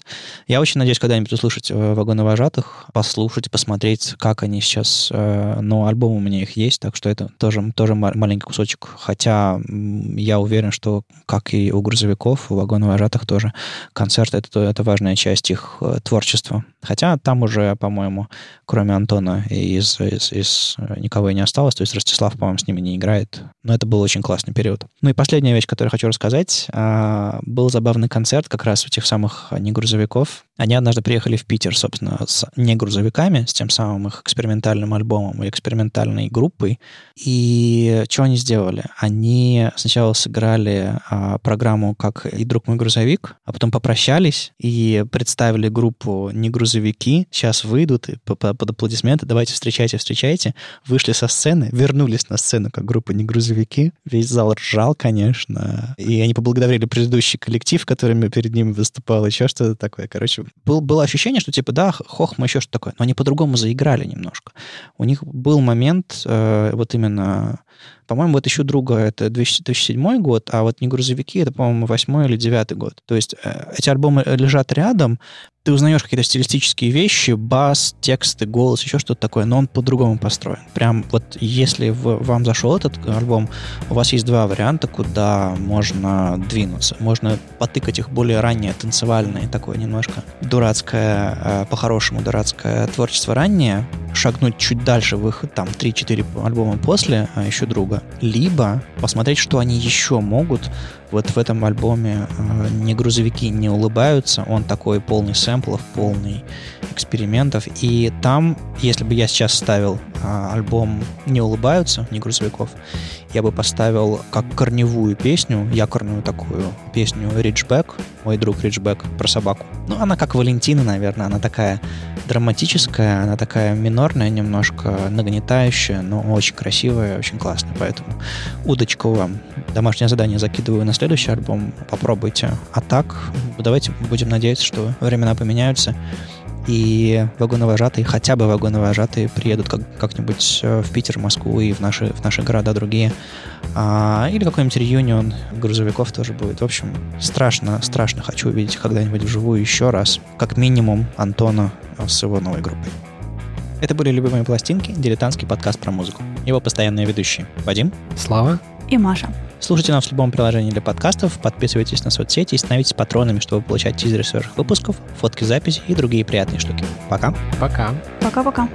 [0.47, 5.09] Я очень надеюсь когда-нибудь услышать э, вагоновожатых, послушать, посмотреть, как они сейчас...
[5.11, 8.87] э, Но альбом у меня их есть, так что это тоже, тоже ма- маленький кусочек.
[8.97, 13.53] Хотя я уверен, что, как и у грузовиков, у вагоновожатых тоже
[13.93, 16.63] концерт— это, то- это важная часть их э, творчества.
[16.81, 18.27] Хотя там уже, по-моему,
[18.65, 21.75] кроме Антона из, из, из никого и не осталось.
[21.75, 23.41] То есть Ростислав, по-моему, с ними не играет.
[23.63, 24.76] Но это был очень классный период.
[25.01, 26.67] Ну и последняя вещь, которую хочу рассказать.
[26.73, 30.43] а, Был забавный концерт как раз у тех самых негрузовиков.
[30.57, 35.49] Они однажды приехали в Питер, собственно, с негрузовиками, с тем самым их экспериментальным альбомом и
[35.49, 36.79] экспериментальной группой.
[37.15, 38.85] И что они сделали?
[38.97, 45.69] Они сначала сыграли а, программу «Как и друг мой грузовик», а потом попрощались и представили
[45.69, 47.27] группу «Не грузовики».
[47.29, 50.55] Сейчас выйдут и по- по- под аплодисменты «Давайте встречайте, встречайте».
[50.87, 53.91] Вышли со сцены, вернулись на сцену как группа «Не грузовики».
[54.05, 55.95] Весь зал ржал, конечно.
[55.97, 60.07] И они поблагодарили предыдущий коллектив, который перед ними выступал, еще что-то такое.
[60.07, 62.93] Короче, был, было ощущение, что типа, да, хохма, еще что-то такое.
[62.97, 64.51] Но они по-другому заиграли немножко.
[64.97, 67.59] У них был момент, э, вот именно,
[68.07, 72.37] по-моему, вот еще друга это 2007 год, а вот не грузовики, это, по-моему, 8 или
[72.37, 73.01] 9 год.
[73.05, 75.19] То есть э, эти альбомы лежат рядом,
[75.67, 80.59] ты узнаешь какие-то стилистические вещи, бас, тексты, голос, еще что-то такое, но он по-другому построен.
[80.73, 83.49] Прям вот если в- вам зашел этот альбом,
[83.89, 86.95] у вас есть два варианта, куда можно двинуться.
[86.99, 94.57] Можно потыкать их более раннее, танцевальное, такое немножко дурацкое, э, по-хорошему дурацкое творчество раннее, шагнуть
[94.57, 98.03] чуть дальше в их там 3-4 альбома после, а еще друга.
[98.21, 100.71] Либо посмотреть, что они еще могут
[101.11, 106.43] вот в этом альбоме э, не грузовики не улыбаются, он такой полный сэмплов, полный
[106.91, 107.67] экспериментов.
[107.81, 112.69] И там, если бы я сейчас ставил а, альбом «Не улыбаются», не грузовиков,
[113.33, 119.65] я бы поставил как корневую песню, якорную такую песню «Риджбэк», мой друг Риджбэк, про собаку.
[119.87, 121.79] Ну, она как Валентина, наверное, она такая
[122.27, 127.75] драматическая, она такая минорная немножко, нагнетающая, но очень красивая, очень классная.
[127.79, 128.09] Поэтому
[128.65, 129.39] удочку вам.
[129.73, 131.73] Домашнее задание закидываю на следующий альбом.
[131.89, 132.51] Попробуйте.
[132.73, 133.15] А так,
[133.57, 135.95] давайте будем надеяться, что времена поменяются,
[136.67, 142.07] и вагоновожатые, хотя бы вагоновожатые приедут как, как-нибудь э, в Питер, Москву и в наши,
[142.07, 143.11] в наши города другие.
[143.73, 146.61] А, или какой-нибудь реюнион грузовиков тоже будет.
[146.61, 150.19] В общем, страшно, страшно хочу увидеть когда-нибудь вживую еще раз.
[150.37, 151.71] Как минимум Антона
[152.05, 152.91] с его новой группой.
[153.79, 156.23] Это были «Любимые пластинки», дилетантский подкаст про музыку.
[156.45, 158.59] Его постоянные ведущие Вадим, Слава?
[158.89, 159.29] И Маша.
[159.59, 163.97] Слушайте нас в любом приложении для подкастов, подписывайтесь на соцсети и становитесь патронами, чтобы получать
[163.97, 166.85] тизеры свежих выпусков, фотки записи и другие приятные штуки.
[167.09, 167.33] Пока!
[167.59, 167.93] Пока.
[168.21, 168.69] Пока-пока.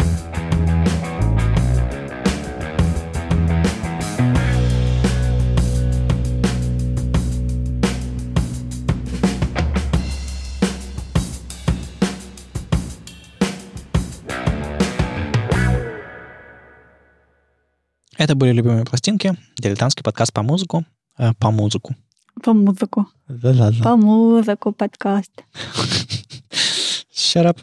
[18.22, 20.84] Это были «Любимые пластинки», дилетантский подкаст по музыку.
[21.18, 21.96] э, по музыку.
[22.44, 23.08] По музыку.
[23.26, 23.82] Да-да-да.
[23.82, 25.42] По музыку подкаст.
[27.12, 27.58] Shut up.